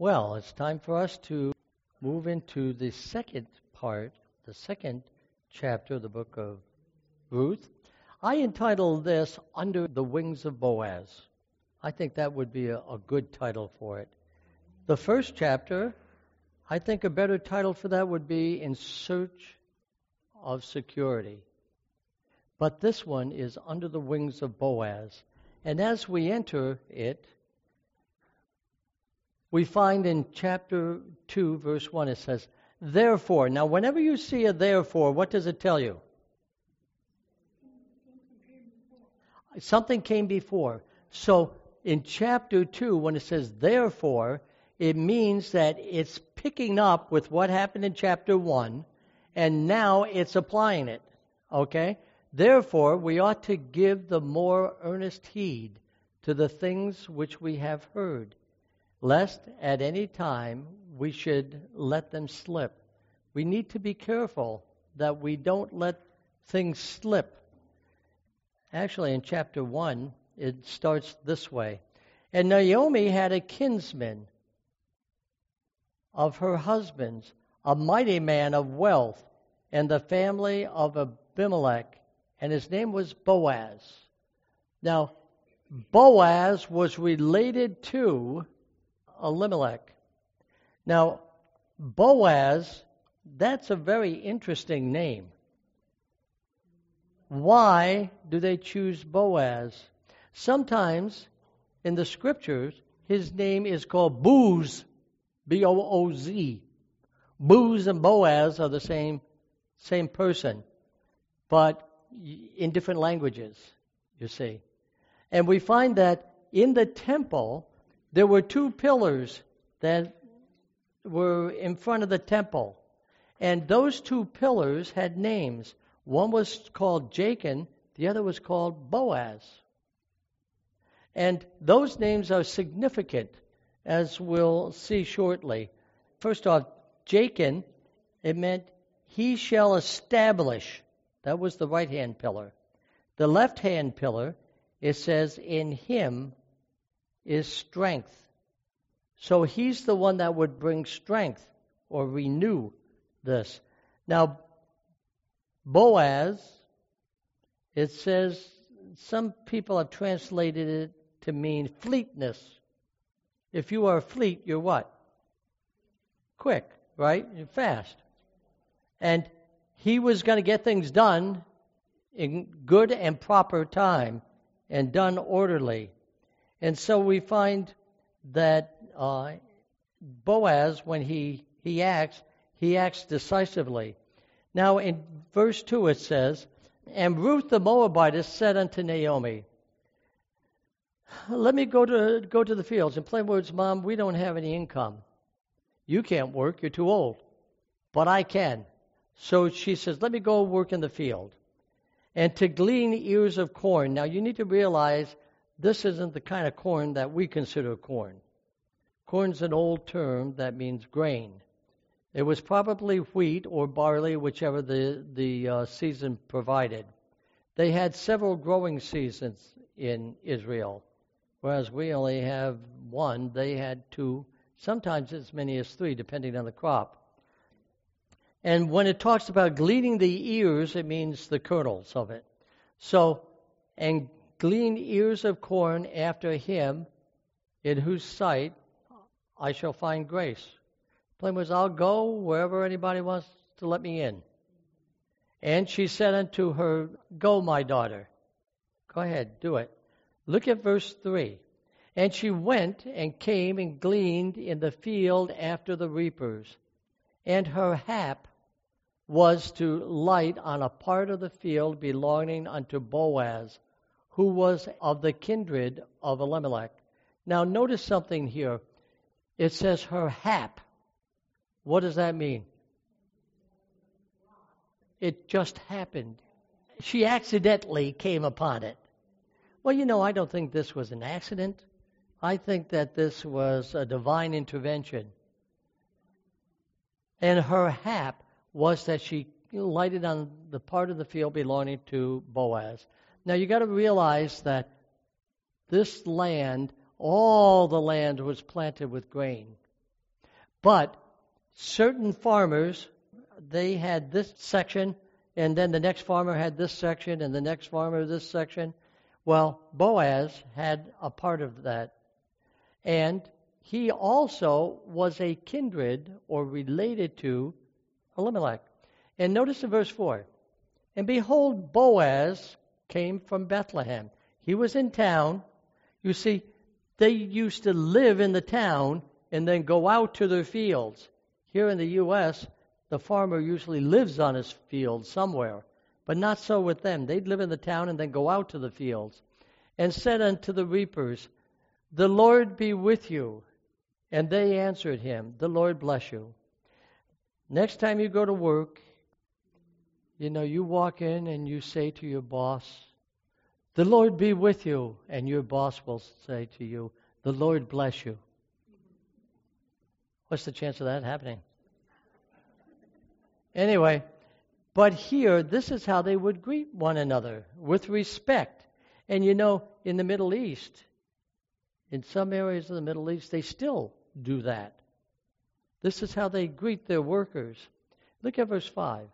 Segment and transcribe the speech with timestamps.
[0.00, 1.52] Well, it's time for us to
[2.00, 4.14] move into the second part,
[4.46, 5.02] the second
[5.50, 6.56] chapter of the book of
[7.28, 7.68] Ruth.
[8.22, 11.20] I entitled this Under the Wings of Boaz.
[11.82, 14.08] I think that would be a, a good title for it.
[14.86, 15.94] The first chapter,
[16.70, 19.58] I think a better title for that would be In Search
[20.42, 21.44] of Security.
[22.58, 25.22] But this one is Under the Wings of Boaz.
[25.62, 27.26] And as we enter it,
[29.50, 32.46] we find in chapter 2, verse 1, it says,
[32.80, 33.48] Therefore.
[33.48, 36.00] Now, whenever you see a therefore, what does it tell you?
[39.58, 40.82] Something came before.
[41.10, 44.40] So, in chapter 2, when it says therefore,
[44.78, 48.84] it means that it's picking up with what happened in chapter 1,
[49.34, 51.02] and now it's applying it.
[51.52, 51.98] Okay?
[52.32, 55.80] Therefore, we ought to give the more earnest heed
[56.22, 58.36] to the things which we have heard
[59.00, 62.76] lest at any time we should let them slip.
[63.32, 64.64] We need to be careful
[64.96, 66.00] that we don't let
[66.46, 67.36] things slip.
[68.72, 71.80] Actually, in chapter 1, it starts this way.
[72.32, 74.26] And Naomi had a kinsman
[76.14, 77.32] of her husband's,
[77.64, 79.24] a mighty man of wealth,
[79.72, 82.00] and the family of Abimelech,
[82.40, 83.80] and his name was Boaz.
[84.82, 85.12] Now,
[85.92, 88.46] Boaz was related to
[89.22, 89.92] Elimelech.
[90.86, 91.20] Now,
[91.78, 92.82] Boaz,
[93.36, 95.28] that's a very interesting name.
[97.28, 99.78] Why do they choose Boaz?
[100.32, 101.28] Sometimes
[101.84, 102.74] in the scriptures,
[103.06, 104.84] his name is called Booz,
[105.46, 106.62] B O O Z.
[107.38, 109.20] Booz and Boaz are the same,
[109.78, 110.62] same person,
[111.48, 111.88] but
[112.56, 113.56] in different languages,
[114.18, 114.60] you see.
[115.32, 117.69] And we find that in the temple,
[118.12, 119.42] there were two pillars
[119.80, 120.16] that
[121.04, 122.78] were in front of the temple.
[123.38, 125.74] And those two pillars had names.
[126.04, 129.42] One was called Jachin, the other was called Boaz.
[131.14, 133.30] And those names are significant,
[133.84, 135.70] as we'll see shortly.
[136.20, 136.66] First off,
[137.06, 137.64] Jachin,
[138.22, 138.64] it meant
[139.06, 140.82] he shall establish.
[141.22, 142.52] That was the right hand pillar.
[143.16, 144.36] The left hand pillar,
[144.80, 146.32] it says, in him
[147.30, 148.12] is strength.
[149.18, 151.46] So he's the one that would bring strength
[151.88, 152.72] or renew
[153.22, 153.60] this.
[154.08, 154.40] Now,
[155.64, 156.42] Boaz,
[157.76, 158.44] it says,
[158.96, 162.36] some people have translated it to mean fleetness.
[163.52, 164.92] If you are fleet, you're what?
[166.36, 167.28] Quick, right?
[167.36, 167.94] You're fast.
[169.00, 169.24] And
[169.76, 171.44] he was going to get things done
[172.12, 174.20] in good and proper time
[174.68, 175.92] and done orderly.
[176.60, 177.72] And so we find
[178.32, 179.32] that uh,
[180.00, 182.20] Boaz, when he, he acts,
[182.56, 183.96] he acts decisively.
[184.52, 186.46] Now, in verse 2, it says,
[186.92, 189.44] And Ruth the Moabitess said unto Naomi,
[191.28, 192.96] Let me go to, go to the fields.
[192.96, 194.98] In plain words, Mom, we don't have any income.
[195.86, 197.16] You can't work, you're too old.
[197.92, 198.66] But I can.
[199.16, 201.34] So she says, Let me go work in the field.
[202.14, 203.94] And to glean ears of corn.
[203.94, 205.14] Now, you need to realize
[205.60, 208.20] this isn't the kind of corn that we consider corn.
[209.06, 211.42] Corn's an old term that means grain.
[212.14, 216.86] It was probably wheat or barley, whichever the, the uh, season provided.
[217.56, 219.40] They had several growing seasons
[219.76, 220.82] in Israel,
[221.40, 223.32] whereas we only have one.
[223.32, 226.96] They had two, sometimes as many as three, depending on the crop.
[228.42, 232.24] And when it talks about gleaning the ears, it means the kernels of it.
[232.78, 233.26] So,
[233.76, 234.08] and
[234.40, 236.86] glean ears of corn after him,
[237.62, 238.54] in whose sight
[239.38, 240.44] I shall find grace.
[241.18, 243.28] Plain was, I'll go wherever anybody wants
[243.58, 244.22] to let me in.
[245.42, 248.08] And she said unto her, Go, my daughter.
[248.92, 249.70] Go ahead, do it.
[250.26, 251.38] Look at verse 3.
[251.94, 256.56] And she went and came and gleaned in the field after the reapers.
[257.26, 258.26] And her hap
[259.06, 263.58] was to light on a part of the field belonging unto Boaz,
[264.10, 266.72] who was of the kindred of Elimelech.
[267.26, 268.60] Now, notice something here.
[269.38, 270.60] It says her hap.
[271.62, 272.44] What does that mean?
[275.00, 276.20] It just happened.
[276.80, 278.76] She accidentally came upon it.
[279.62, 281.62] Well, you know, I don't think this was an accident.
[282.22, 285.12] I think that this was a divine intervention.
[287.20, 288.22] And her hap
[288.52, 292.86] was that she lighted on the part of the field belonging to Boaz.
[293.24, 294.70] Now you got to realize that
[295.68, 299.56] this land, all the land was planted with grain.
[300.62, 300.96] But
[301.54, 302.88] certain farmers,
[303.38, 304.96] they had this section,
[305.36, 308.74] and then the next farmer had this section, and the next farmer this section.
[309.24, 311.94] Well, Boaz had a part of that.
[312.84, 313.22] And
[313.60, 317.54] he also was a kindred or related to
[318.16, 318.64] Elimelech.
[319.18, 320.26] And notice in verse 4
[320.96, 322.56] And behold, Boaz
[322.90, 324.10] came from Bethlehem.
[324.42, 325.42] He was in town.
[326.02, 326.42] You see,
[326.98, 329.02] they used to live in the town
[329.32, 331.08] and then go out to their fields.
[331.46, 332.46] Here in the U.S.,
[332.90, 335.64] the farmer usually lives on his field somewhere,
[336.04, 337.06] but not so with them.
[337.06, 339.22] They'd live in the town and then go out to the fields.
[339.78, 341.26] And said unto the reapers,
[341.92, 343.44] The Lord be with you.
[344.12, 346.34] And they answered him, The Lord bless you.
[347.48, 348.80] Next time you go to work,
[350.20, 352.70] you know, you walk in and you say to your boss,
[353.74, 354.98] The Lord be with you.
[355.08, 358.18] And your boss will say to you, The Lord bless you.
[360.28, 361.38] What's the chance of that happening?
[363.54, 364.04] Anyway,
[364.74, 368.62] but here, this is how they would greet one another with respect.
[369.08, 370.84] And you know, in the Middle East,
[371.90, 374.78] in some areas of the Middle East, they still do that.
[375.80, 377.56] This is how they greet their workers.
[378.22, 379.08] Look at verse 5.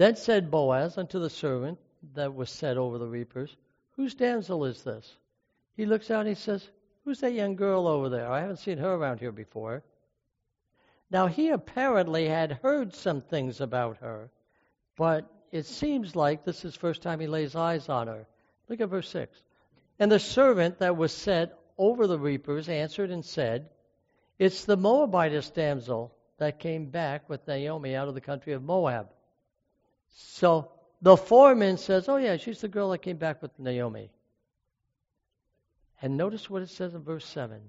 [0.00, 1.78] Then said Boaz unto the servant
[2.14, 3.54] that was set over the reapers,
[3.96, 5.18] Whose damsel is this?
[5.76, 6.70] He looks out and he says,
[7.04, 8.26] Who's that young girl over there?
[8.26, 9.82] I haven't seen her around here before.
[11.10, 14.30] Now, he apparently had heard some things about her,
[14.96, 18.26] but it seems like this is the first time he lays eyes on her.
[18.70, 19.42] Look at verse 6.
[19.98, 23.68] And the servant that was set over the reapers answered and said,
[24.38, 29.10] It's the Moabitess damsel that came back with Naomi out of the country of Moab.
[30.10, 30.70] So
[31.02, 34.10] the foreman says, Oh, yeah, she's the girl that came back with Naomi.
[36.02, 37.60] And notice what it says in verse 7.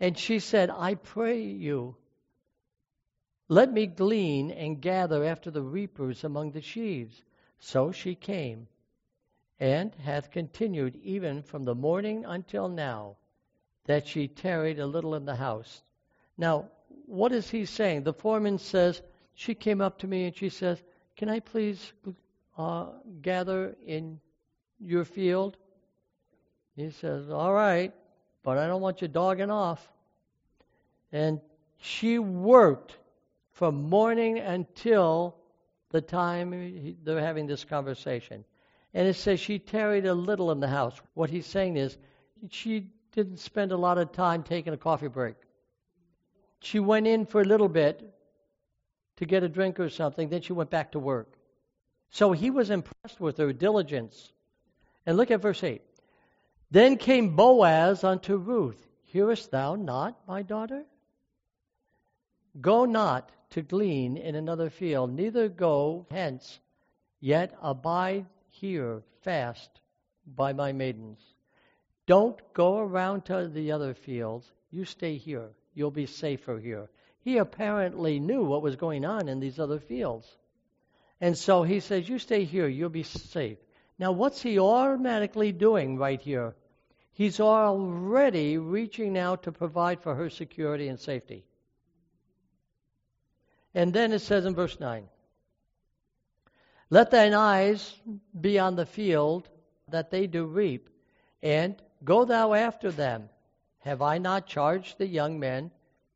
[0.00, 1.96] And she said, I pray you,
[3.48, 7.22] let me glean and gather after the reapers among the sheaves.
[7.58, 8.68] So she came,
[9.60, 13.16] and hath continued even from the morning until now,
[13.84, 15.82] that she tarried a little in the house.
[16.36, 16.70] Now,
[17.06, 18.02] what is he saying?
[18.02, 19.02] The foreman says,
[19.34, 20.82] She came up to me and she says,
[21.16, 21.92] Can I please
[22.58, 22.86] uh,
[23.22, 24.20] gather in
[24.80, 25.56] your field?
[26.76, 27.92] He says, All right,
[28.42, 29.86] but I don't want you dogging off.
[31.12, 31.40] And
[31.78, 32.96] she worked
[33.52, 35.36] from morning until
[35.90, 38.44] the time they're having this conversation.
[38.92, 41.00] And it says she tarried a little in the house.
[41.14, 41.96] What he's saying is
[42.50, 45.36] she didn't spend a lot of time taking a coffee break.
[46.60, 48.13] She went in for a little bit
[49.16, 51.32] to get a drink or something, then she went back to work.
[52.10, 54.32] So he was impressed with her diligence.
[55.06, 55.82] And look at verse 8.
[56.70, 58.80] Then came Boaz unto Ruth.
[59.04, 60.84] Hearest thou not, my daughter?
[62.60, 66.58] Go not to glean in another field, neither go hence,
[67.20, 69.70] yet abide here fast
[70.26, 71.20] by my maidens.
[72.06, 74.50] Don't go around to the other fields.
[74.70, 75.50] You stay here.
[75.74, 76.90] You'll be safer here.
[77.24, 80.30] He apparently knew what was going on in these other fields.
[81.22, 82.68] And so he says, You stay here.
[82.68, 83.56] You'll be safe.
[83.98, 86.54] Now, what's he automatically doing right here?
[87.14, 91.46] He's already reaching out to provide for her security and safety.
[93.72, 95.08] And then it says in verse 9
[96.90, 97.98] Let thine eyes
[98.38, 99.48] be on the field
[99.88, 100.90] that they do reap,
[101.42, 103.30] and go thou after them.
[103.78, 105.70] Have I not charged the young men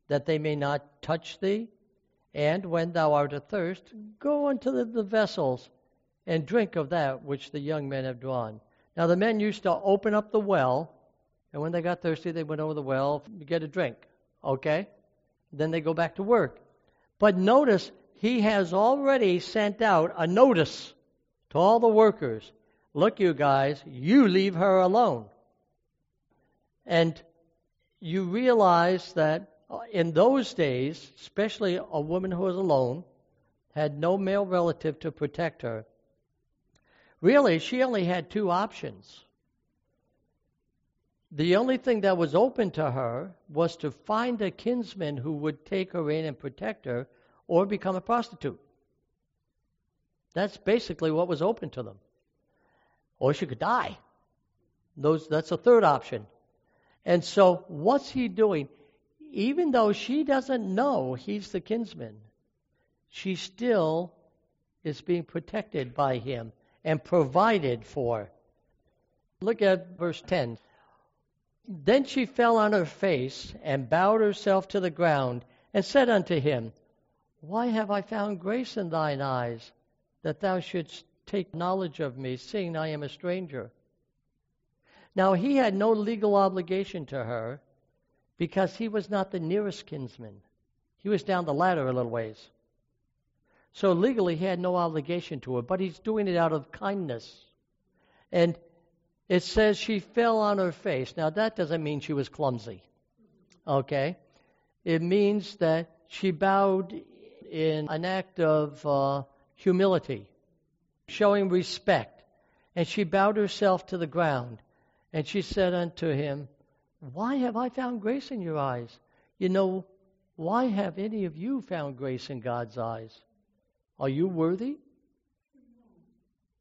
[0.09, 1.69] that they may not touch thee?
[2.33, 5.69] And when thou art athirst, go unto the, the vessels
[6.27, 8.59] and drink of that which the young men have drawn.
[8.95, 10.91] Now the men used to open up the well,
[11.53, 13.95] and when they got thirsty, they went over the well to get a drink.
[14.43, 14.87] Okay?
[15.51, 16.59] Then they go back to work.
[17.17, 20.93] But notice, he has already sent out a notice
[21.51, 22.51] to all the workers
[22.93, 25.25] look, you guys, you leave her alone.
[26.85, 27.19] And
[27.99, 33.03] you realize that Uh, in those days, especially a woman who was alone,
[33.75, 35.85] had no male relative to protect her.
[37.21, 39.25] Really, she only had two options.
[41.31, 45.65] The only thing that was open to her was to find a kinsman who would
[45.65, 47.07] take her in and protect her
[47.47, 48.59] or become a prostitute.
[50.33, 51.99] That's basically what was open to them.
[53.19, 53.97] Or she could die.
[54.97, 56.25] Those, that's a third option.
[57.05, 58.69] And so, what's he doing?
[59.31, 62.19] Even though she doesn't know he's the kinsman,
[63.09, 64.11] she still
[64.83, 66.51] is being protected by him
[66.83, 68.31] and provided for.
[69.41, 70.57] Look at verse 10.
[71.67, 75.45] Then she fell on her face and bowed herself to the ground
[75.75, 76.73] and said unto him,
[77.41, 79.71] Why have I found grace in thine eyes,
[80.23, 83.71] that thou shouldst take knowledge of me, seeing I am a stranger?
[85.13, 87.61] Now he had no legal obligation to her,
[88.39, 90.41] because he was not the nearest kinsman.
[90.99, 92.49] He was down the ladder a little ways.
[93.73, 97.29] So legally, he had no obligation to her, but he's doing it out of kindness.
[98.31, 98.57] And
[99.27, 101.13] it says she fell on her face.
[101.15, 102.81] Now, that doesn't mean she was clumsy.
[103.67, 104.17] Okay?
[104.85, 106.99] It means that she bowed
[107.51, 109.23] in an act of uh,
[109.55, 110.29] humility,
[111.09, 112.23] showing respect.
[112.75, 114.61] And she bowed herself to the ground.
[115.11, 116.47] And she said unto him,
[116.99, 118.99] Why have I found grace in your eyes?
[119.37, 119.85] You know,
[120.35, 123.21] why have any of you found grace in God's eyes?
[123.99, 124.77] Are you worthy?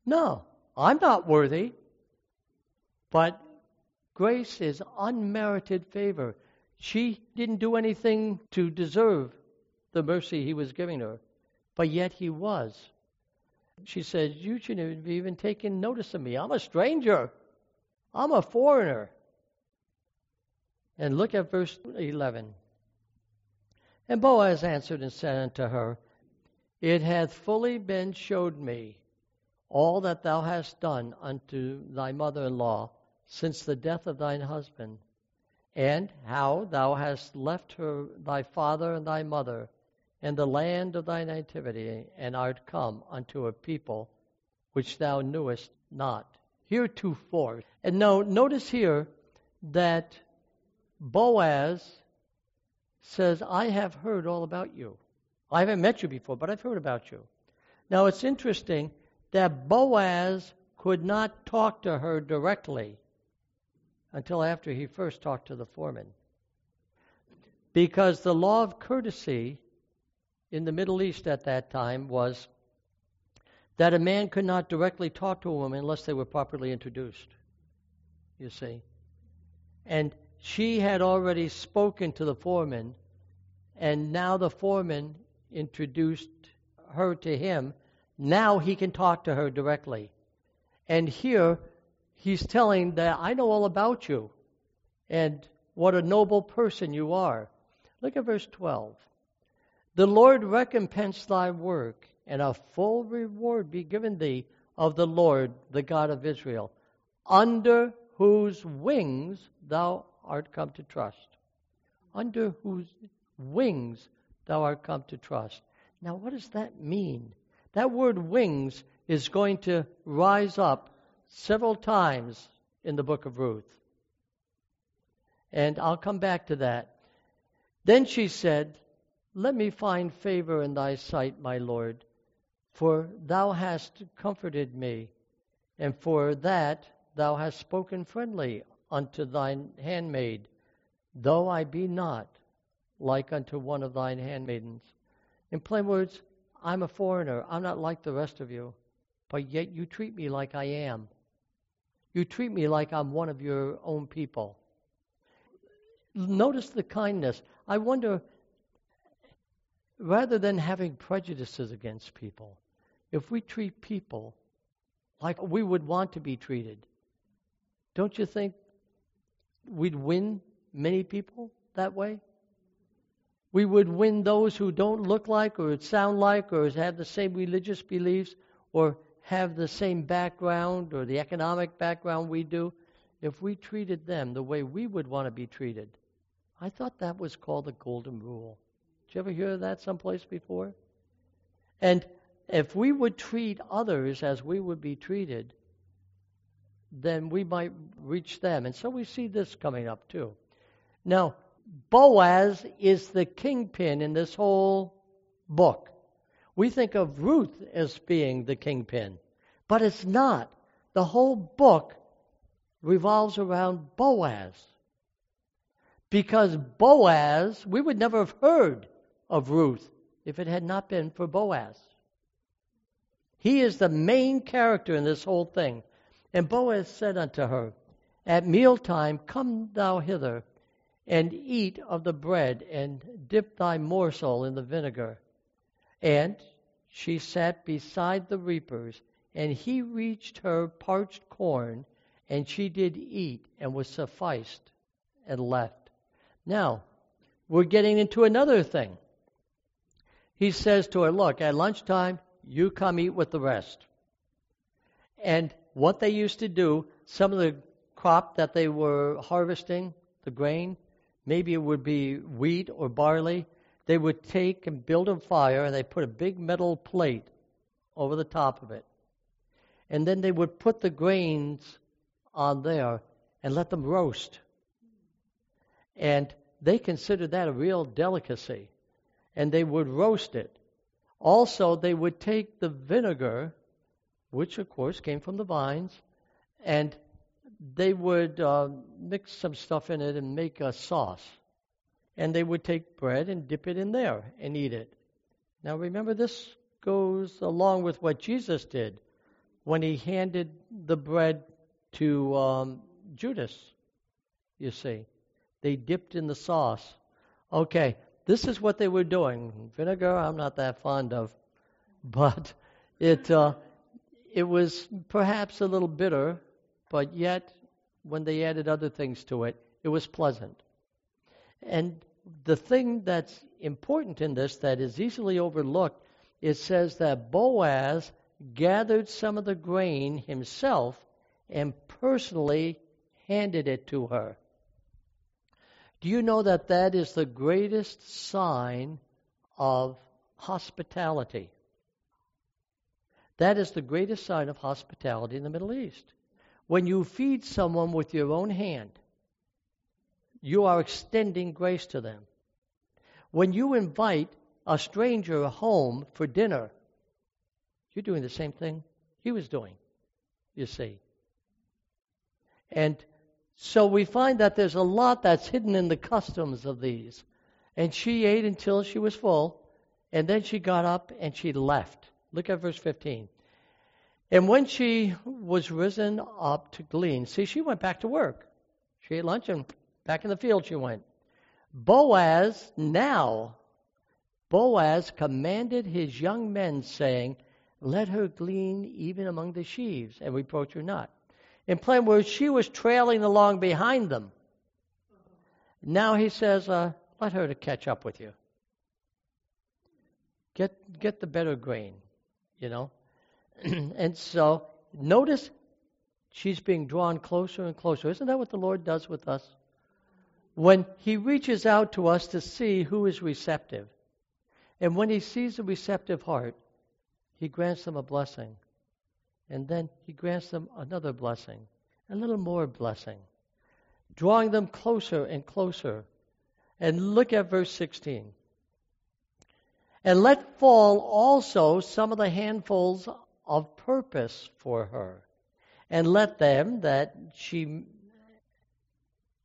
[0.06, 0.44] No,
[0.76, 1.72] I'm not worthy.
[3.10, 3.40] But
[4.14, 6.36] grace is unmerited favor.
[6.78, 9.34] She didn't do anything to deserve
[9.92, 11.20] the mercy he was giving her,
[11.74, 12.90] but yet he was.
[13.84, 16.36] She said, You shouldn't have even taken notice of me.
[16.36, 17.32] I'm a stranger,
[18.14, 19.10] I'm a foreigner.
[20.98, 22.54] And look at verse 11.
[24.08, 25.98] And Boaz answered and said unto her,
[26.80, 28.98] It hath fully been showed me
[29.68, 32.90] all that thou hast done unto thy mother in law
[33.26, 34.98] since the death of thine husband,
[35.76, 39.68] and how thou hast left her thy father and thy mother,
[40.22, 44.08] and the land of thy nativity, and art come unto a people
[44.72, 46.26] which thou knewest not
[46.66, 47.62] heretofore.
[47.84, 49.06] And now notice here
[49.62, 50.18] that
[51.00, 52.00] Boaz
[53.00, 54.96] says, I have heard all about you.
[55.50, 57.22] I haven't met you before, but I've heard about you.
[57.90, 58.90] Now it's interesting
[59.30, 62.98] that Boaz could not talk to her directly
[64.12, 66.06] until after he first talked to the foreman.
[67.72, 69.58] Because the law of courtesy
[70.50, 72.48] in the Middle East at that time was
[73.76, 77.28] that a man could not directly talk to a woman unless they were properly introduced.
[78.38, 78.82] You see?
[79.86, 82.94] And she had already spoken to the foreman,
[83.76, 85.14] and now the foreman
[85.52, 86.30] introduced
[86.90, 87.74] her to him.
[88.16, 90.10] Now he can talk to her directly.
[90.88, 91.58] And here,
[92.14, 94.30] he's telling that I know all about you
[95.10, 97.48] and what a noble person you are.
[98.00, 98.96] Look at verse 12.
[99.94, 105.52] The Lord recompense thy work, and a full reward be given thee of the Lord,
[105.70, 106.70] the God of Israel,
[107.26, 111.36] under whose wings thou art come to trust.
[112.14, 112.92] Under whose
[113.38, 114.08] wings
[114.46, 115.62] thou art come to trust.
[116.00, 117.32] Now, what does that mean?
[117.72, 120.90] That word wings is going to rise up
[121.28, 122.48] several times
[122.84, 123.68] in the book of Ruth.
[125.52, 126.94] And I'll come back to that.
[127.84, 128.78] Then she said,
[129.34, 132.04] Let me find favor in thy sight, my Lord,
[132.74, 135.08] for thou hast comforted me,
[135.78, 140.48] and for that thou hast spoken friendly unto thine handmaid,
[141.14, 142.28] though I be not
[142.98, 144.82] like unto one of thine handmaidens.
[145.50, 146.20] In plain words,
[146.62, 147.44] I'm a foreigner.
[147.48, 148.74] I'm not like the rest of you,
[149.28, 151.08] but yet you treat me like I am.
[152.12, 154.58] You treat me like I'm one of your own people.
[156.14, 157.42] Notice the kindness.
[157.68, 158.20] I wonder,
[159.98, 162.58] rather than having prejudices against people,
[163.12, 164.34] if we treat people
[165.20, 166.86] like we would want to be treated,
[167.94, 168.54] don't you think
[169.70, 170.40] we'd win
[170.72, 172.20] many people that way?
[173.52, 177.32] We would win those who don't look like or sound like or have the same
[177.32, 178.34] religious beliefs
[178.72, 182.72] or have the same background or the economic background we do,
[183.20, 185.88] if we treated them the way we would want to be treated.
[186.60, 188.58] I thought that was called the golden rule.
[189.06, 190.74] Did you ever hear of that someplace before?
[191.80, 192.04] And
[192.48, 195.54] if we would treat others as we would be treated,
[196.92, 198.66] then we might reach them.
[198.66, 200.34] And so we see this coming up too.
[201.04, 201.36] Now,
[201.90, 204.94] Boaz is the kingpin in this whole
[205.48, 205.90] book.
[206.56, 209.18] We think of Ruth as being the kingpin,
[209.68, 210.50] but it's not.
[210.94, 211.94] The whole book
[212.82, 214.54] revolves around Boaz.
[216.10, 218.88] Because Boaz, we would never have heard
[219.28, 219.88] of Ruth
[220.24, 221.78] if it had not been for Boaz.
[223.38, 225.82] He is the main character in this whole thing.
[226.38, 227.72] And Boaz said unto her,
[228.24, 230.44] At mealtime come thou hither,
[231.04, 235.18] and eat of the bread, and dip thy morsel in the vinegar.
[236.00, 236.36] And
[236.86, 239.02] she sat beside the reapers,
[239.34, 241.84] and he reached her parched corn,
[242.28, 244.70] and she did eat, and was sufficed,
[245.26, 245.90] and left.
[246.46, 246.84] Now,
[247.48, 248.96] we're getting into another thing.
[250.36, 253.86] He says to her, Look, at lunchtime, you come eat with the rest.
[255.20, 257.54] And what they used to do, some of the
[257.94, 259.94] crop that they were harvesting,
[260.24, 260.76] the grain,
[261.24, 263.46] maybe it would be wheat or barley,
[263.86, 267.26] they would take and build a fire and they put a big metal plate
[267.96, 268.84] over the top of it.
[269.88, 271.78] And then they would put the grains
[272.34, 273.00] on there
[273.42, 274.40] and let them roast.
[275.96, 278.68] And they considered that a real delicacy.
[279.34, 280.54] And they would roast it.
[281.20, 283.54] Also, they would take the vinegar,
[284.30, 285.92] which of course came from the vines,
[286.64, 286.94] and
[287.74, 288.68] they would uh,
[288.98, 291.24] mix some stuff in it and make a sauce.
[292.16, 294.92] And they would take bread and dip it in there and eat it.
[295.62, 299.00] Now remember, this goes along with what Jesus did
[299.64, 301.44] when he handed the bread
[301.92, 302.82] to um,
[303.14, 303.56] Judas,
[304.58, 305.06] you see.
[305.60, 306.94] They dipped in the sauce.
[307.52, 309.70] Okay, this is what they were doing.
[309.76, 311.34] Vinegar, I'm not that fond of,
[312.04, 312.52] but
[312.98, 313.54] it uh,
[314.38, 316.40] it was perhaps a little bitter,
[316.90, 317.52] but yet
[318.04, 320.62] when they added other things to it, it was pleasant.
[321.60, 322.04] And
[322.44, 326.04] the thing that's important in this that is easily overlooked,
[326.40, 328.12] it says that Boaz
[328.54, 330.96] gathered some of the grain himself
[331.50, 332.78] and personally
[333.26, 334.38] handed it to her.
[336.00, 339.00] Do you know that that is the greatest sign
[339.56, 339.98] of
[340.36, 341.50] hospitality?
[343.38, 346.04] That is the greatest sign of hospitality in the Middle East.
[346.66, 348.90] When you feed someone with your own hand,
[350.40, 352.26] you are extending grace to them.
[353.30, 354.28] When you invite
[354.66, 356.70] a stranger home for dinner,
[357.94, 358.82] you're doing the same thing
[359.22, 359.74] he was doing,
[360.54, 360.98] you see.
[362.70, 362.96] And
[363.56, 367.24] so we find that there's a lot that's hidden in the customs of these.
[367.76, 369.62] And she ate until she was full,
[370.12, 372.10] and then she got up and she left.
[372.32, 373.28] Look at verse 15.
[374.30, 378.46] And when she was risen up to glean, see, she went back to work.
[379.00, 379.64] She ate lunch and
[380.04, 381.02] back in the field she went.
[381.72, 383.56] Boaz now,
[384.50, 387.36] Boaz commanded his young men, saying,
[387.80, 391.10] Let her glean even among the sheaves, and reproach her not.
[391.66, 394.32] In plain words, she was trailing along behind them.
[395.82, 398.32] Now he says, uh, let her to catch up with you.
[400.54, 401.94] Get get the better grain,
[402.58, 402.90] you know.
[403.62, 405.50] and so notice
[406.30, 408.10] she's being drawn closer and closer.
[408.10, 409.46] Isn't that what the Lord does with us?
[410.54, 413.88] When he reaches out to us to see who is receptive.
[414.80, 416.54] And when he sees a receptive heart,
[417.36, 418.56] he grants them a blessing.
[419.50, 421.60] And then he grants them another blessing,
[422.10, 423.18] a little more blessing,
[424.14, 426.04] drawing them closer and closer.
[426.80, 428.32] And look at verse 16.
[430.04, 433.08] And let fall also some of the handfuls
[433.46, 435.22] of purpose for her,
[435.90, 437.84] and let them that she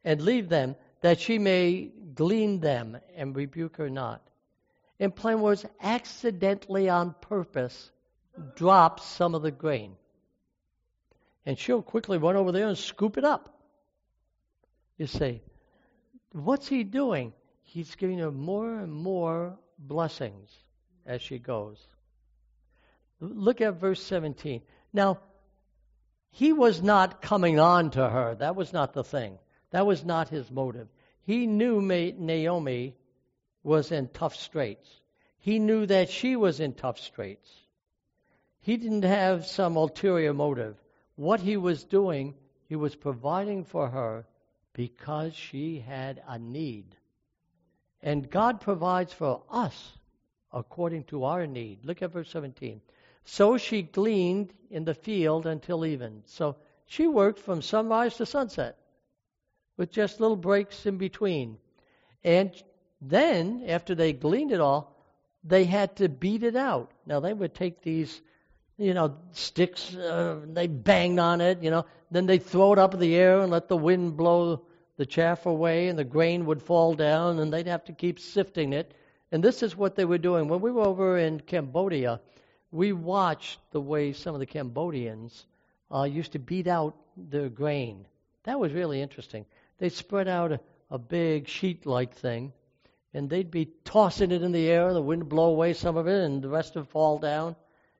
[0.03, 4.21] and leave them that she may glean them and rebuke her not.
[4.99, 7.91] In plain words, accidentally on purpose,
[8.55, 9.95] drop some of the grain.
[11.45, 13.57] And she'll quickly run over there and scoop it up.
[14.97, 15.41] You say,
[16.31, 17.33] what's he doing?
[17.63, 20.51] He's giving her more and more blessings
[21.05, 21.79] as she goes.
[23.19, 24.61] Look at verse 17.
[24.91, 25.19] Now,
[26.31, 28.35] he was not coming on to her.
[28.35, 29.37] That was not the thing.
[29.71, 30.87] That was not his motive.
[31.21, 32.95] He knew Naomi
[33.63, 34.89] was in tough straits.
[35.39, 37.49] He knew that she was in tough straits.
[38.61, 40.81] He didn't have some ulterior motive.
[41.15, 42.35] What he was doing,
[42.67, 44.25] he was providing for her
[44.73, 46.95] because she had a need.
[48.03, 49.93] And God provides for us
[50.51, 51.79] according to our need.
[51.83, 52.81] Look at verse 17.
[53.23, 56.21] So she gleaned in the field until even.
[56.25, 58.77] So she worked from sunrise to sunset
[59.77, 61.57] with just little breaks in between.
[62.23, 62.51] And
[63.01, 64.95] then, after they gleaned it all,
[65.43, 66.91] they had to beat it out.
[67.05, 68.21] Now, they would take these
[68.77, 71.85] you know, sticks, uh, they banged on it, you know.
[72.11, 74.65] Then they throw it up in the air and let the wind blow
[74.97, 78.73] the chaff away, and the grain would fall down, and they'd have to keep sifting
[78.73, 78.93] it.
[79.31, 80.47] And this is what they were doing.
[80.47, 82.21] When we were over in Cambodia,
[82.71, 85.45] we watched the way some of the Cambodians
[85.93, 88.05] uh, used to beat out their grain.
[88.43, 89.45] That was really interesting.
[89.79, 90.59] They spread out a,
[90.91, 92.53] a big sheet like thing,
[93.13, 96.07] and they'd be tossing it in the air, the wind would blow away some of
[96.07, 97.55] it, and the rest would fall down.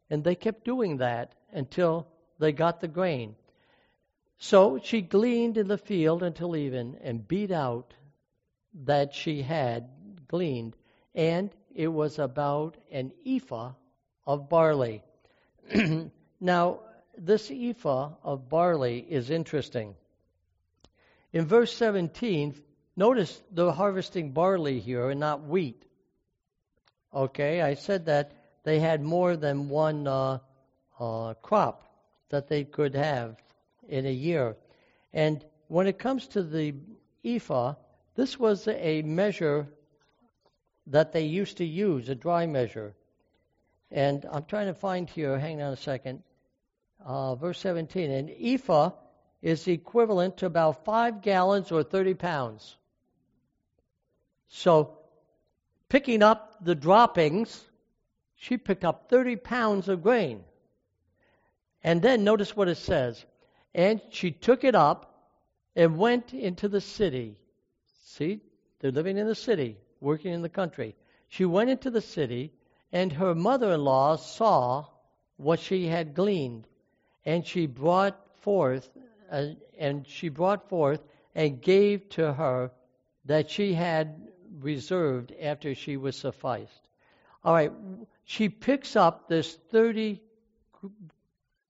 [0.10, 2.08] And they kept doing that until
[2.40, 3.36] they got the grain.
[4.38, 7.94] So she gleaned in the field until even and beat out
[8.86, 9.90] that she had
[10.28, 10.76] gleaned,
[11.14, 13.74] and it was about an ephah
[14.26, 15.04] of barley.
[16.40, 16.80] now,
[17.18, 19.96] this ephah of barley is interesting.
[21.32, 22.56] In verse 17,
[22.96, 25.84] notice they're harvesting barley here and not wheat.
[27.14, 28.32] Okay, I said that
[28.64, 30.40] they had more than one uh,
[31.00, 31.84] uh, crop
[32.30, 33.38] that they could have
[33.88, 34.56] in a year.
[35.14, 36.76] And when it comes to the
[37.24, 37.76] ephah,
[38.16, 39.68] this was a measure
[40.88, 42.94] that they used to use, a dry measure.
[43.92, 46.24] And I'm trying to find here, hang on a second,
[47.06, 48.12] uh, verse 17.
[48.12, 48.92] An ephah
[49.42, 52.76] is equivalent to about five gallons or 30 pounds.
[54.48, 54.98] So,
[55.90, 57.64] picking up the droppings,
[58.36, 60.44] she picked up 30 pounds of grain.
[61.84, 63.24] And then notice what it says.
[63.76, 65.30] And she took it up
[65.76, 67.38] and went into the city.
[68.06, 68.42] See,
[68.80, 70.96] they're living in the city, working in the country.
[71.30, 72.54] She went into the city,
[72.92, 74.86] and her mother in law saw
[75.38, 76.68] what she had gleaned.
[77.26, 78.90] And she brought forth,
[79.32, 79.48] uh,
[79.80, 81.02] and she brought forth
[81.34, 82.72] and gave to her
[83.26, 84.28] that she had
[84.60, 86.88] reserved after she was sufficed.
[87.44, 87.72] All right,
[88.26, 90.22] she picks up this 30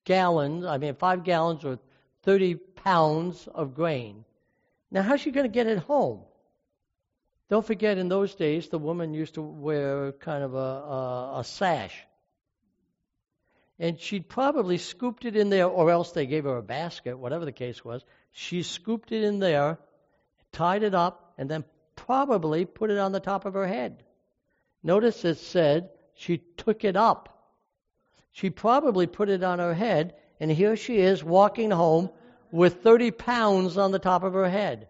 [0.04, 1.80] gallons, I mean, five gallons or
[2.24, 4.26] 30 pounds of grain.
[4.92, 6.22] Now, how's she going to get it home?
[7.50, 11.44] Don't forget, in those days, the woman used to wear kind of a, a, a
[11.44, 11.96] sash.
[13.80, 17.46] And she'd probably scooped it in there, or else they gave her a basket, whatever
[17.46, 18.04] the case was.
[18.32, 19.78] She scooped it in there,
[20.52, 24.04] tied it up, and then probably put it on the top of her head.
[24.84, 27.30] Notice it said she took it up.
[28.32, 32.10] She probably put it on her head, and here she is walking home
[32.52, 34.90] with 30 pounds on the top of her head.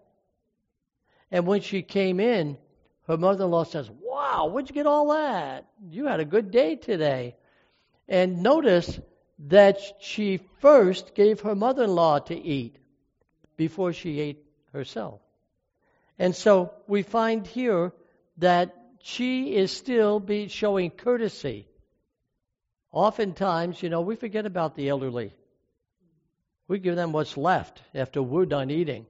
[1.30, 2.58] And when she came in,
[3.06, 5.68] her mother in law says, Wow, where'd you get all that?
[5.92, 7.36] You had a good day today.
[8.08, 9.00] And notice
[9.48, 12.78] that she first gave her mother in law to eat
[13.56, 15.22] before she ate herself.
[16.18, 17.94] And so we find here
[18.38, 21.68] that she is still be showing courtesy
[22.94, 25.34] Oftentimes, you know, we forget about the elderly.
[26.68, 29.06] We give them what's left after we're done eating.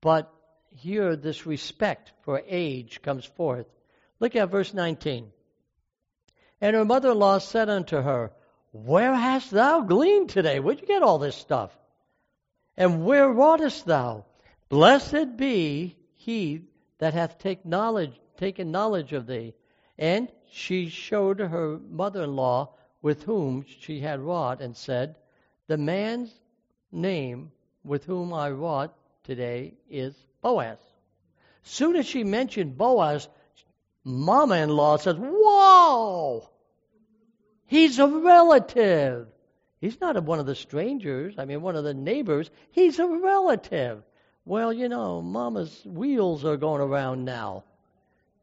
[0.00, 0.32] But
[0.74, 3.66] here, this respect for age comes forth.
[4.20, 5.30] Look at verse 19.
[6.60, 8.32] And her mother in law said unto her,
[8.72, 10.60] Where hast thou gleaned today?
[10.60, 11.76] Where'd you get all this stuff?
[12.76, 14.24] And where wroughtest thou?
[14.68, 16.62] Blessed be he
[16.98, 19.54] that hath take knowledge, taken knowledge of thee.
[19.98, 25.16] And she showed her mother in law with whom she had wrought, and said,
[25.66, 26.32] The man's
[26.92, 27.50] name
[27.84, 30.78] with whom I wrought today is Boaz.
[31.62, 33.28] Soon as she mentioned Boaz,
[34.04, 36.48] mama in law says, Whoa!
[37.66, 39.28] He's a relative.
[39.80, 42.50] He's not one of the strangers, I mean, one of the neighbors.
[42.70, 44.02] He's a relative.
[44.44, 47.64] Well, you know, mama's wheels are going around now.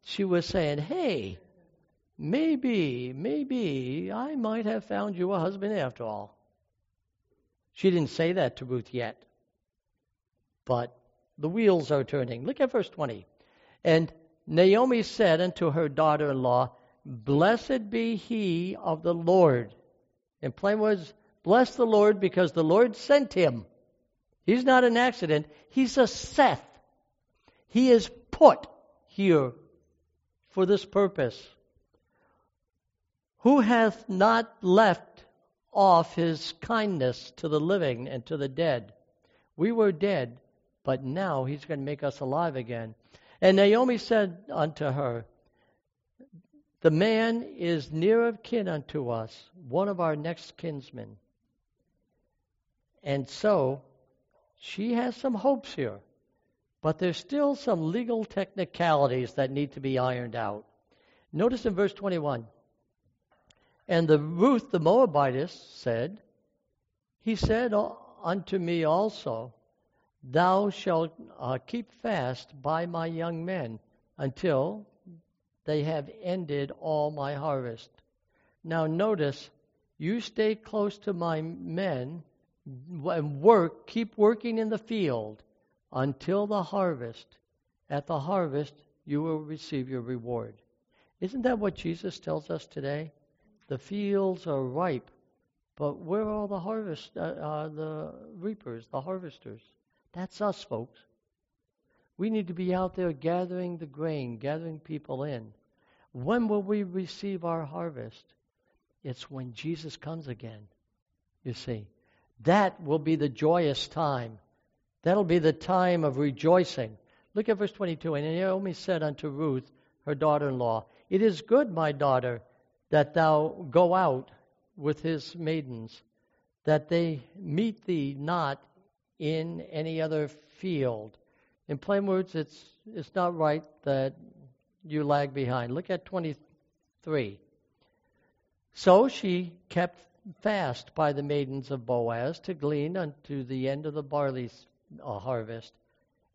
[0.04, 1.40] She was saying, Hey,
[2.18, 6.39] maybe, maybe I might have found you a husband after all.
[7.80, 9.24] She didn't say that to Ruth yet.
[10.66, 11.00] But
[11.38, 12.46] the wheels are turning.
[12.46, 13.26] Look at verse 20.
[13.86, 14.12] And
[14.46, 19.74] Naomi said unto her daughter in law, Blessed be he of the Lord.
[20.42, 23.66] In plain words, bless the Lord because the Lord sent him.
[24.44, 26.68] He's not an accident, he's a Seth.
[27.70, 28.68] He is put
[29.06, 29.54] here
[30.50, 31.42] for this purpose
[33.38, 35.19] who hath not left
[35.72, 38.94] off his kindness to the living and to the dead?
[39.56, 40.40] We were dead,
[40.84, 42.96] but now he's going to make us alive again.
[43.42, 45.26] And Naomi said unto her,
[46.82, 51.18] The man is near of kin unto us, one of our next kinsmen.
[53.04, 53.82] And so
[54.60, 56.00] she has some hopes here,
[56.82, 60.66] but there's still some legal technicalities that need to be ironed out.
[61.32, 62.48] Notice in verse 21
[63.90, 66.22] and the Ruth the Moabitess said,
[67.22, 67.74] He said
[68.24, 69.56] unto me also,
[70.24, 73.80] Thou shalt uh, keep fast by my young men
[74.18, 74.86] until
[75.66, 77.90] they have ended all my harvest.
[78.64, 79.50] Now notice,
[79.98, 82.22] you stay close to my men
[82.68, 85.42] and work, keep working in the field
[85.92, 87.38] until the harvest.
[87.90, 88.76] At the harvest,
[89.06, 90.62] you will receive your reward.
[91.22, 93.14] Isn't that what Jesus tells us today?
[93.70, 95.12] The fields are ripe,
[95.76, 99.62] but where are the harvest, uh, uh, the reapers, the harvesters?
[100.12, 101.00] That's us, folks.
[102.18, 105.54] We need to be out there gathering the grain, gathering people in.
[106.14, 108.26] When will we receive our harvest?
[109.04, 110.68] It's when Jesus comes again,
[111.44, 111.88] you see.
[112.42, 114.40] That will be the joyous time.
[115.04, 116.98] That'll be the time of rejoicing.
[117.36, 118.16] Look at verse 22.
[118.16, 119.72] And Naomi said unto Ruth,
[120.06, 122.42] her daughter in law, It is good, my daughter,
[122.90, 124.32] that thou go out
[124.76, 126.02] with his maidens,
[126.64, 128.62] that they meet thee not
[129.20, 131.18] in any other field.
[131.68, 134.16] In plain words, it's, it's not right that
[134.84, 135.74] you lag behind.
[135.74, 137.40] Look at 23.
[138.74, 140.00] So she kept
[140.42, 144.50] fast by the maidens of Boaz to glean unto the end of the barley
[145.04, 145.74] uh, harvest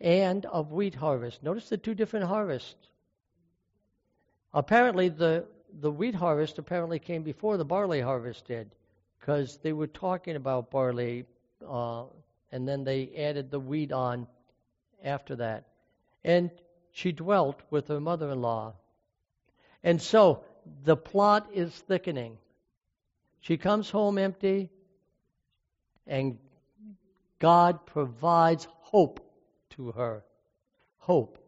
[0.01, 1.43] and of wheat harvest.
[1.43, 2.75] Notice the two different harvests.
[4.53, 5.47] Apparently, the,
[5.81, 8.71] the wheat harvest apparently came before the barley harvest did,
[9.19, 11.25] because they were talking about barley,
[11.67, 12.05] uh,
[12.53, 14.27] and then they added the wheat on
[15.03, 15.65] after that.
[16.23, 16.51] And
[16.93, 18.75] she dwelt with her mother in law.
[19.83, 20.45] And so
[20.85, 22.39] the plot is thickening.
[23.41, 24.71] She comes home empty,
[26.07, 26.39] and
[27.39, 29.21] God provides hope
[29.71, 30.25] to her.
[30.99, 31.44] Hope.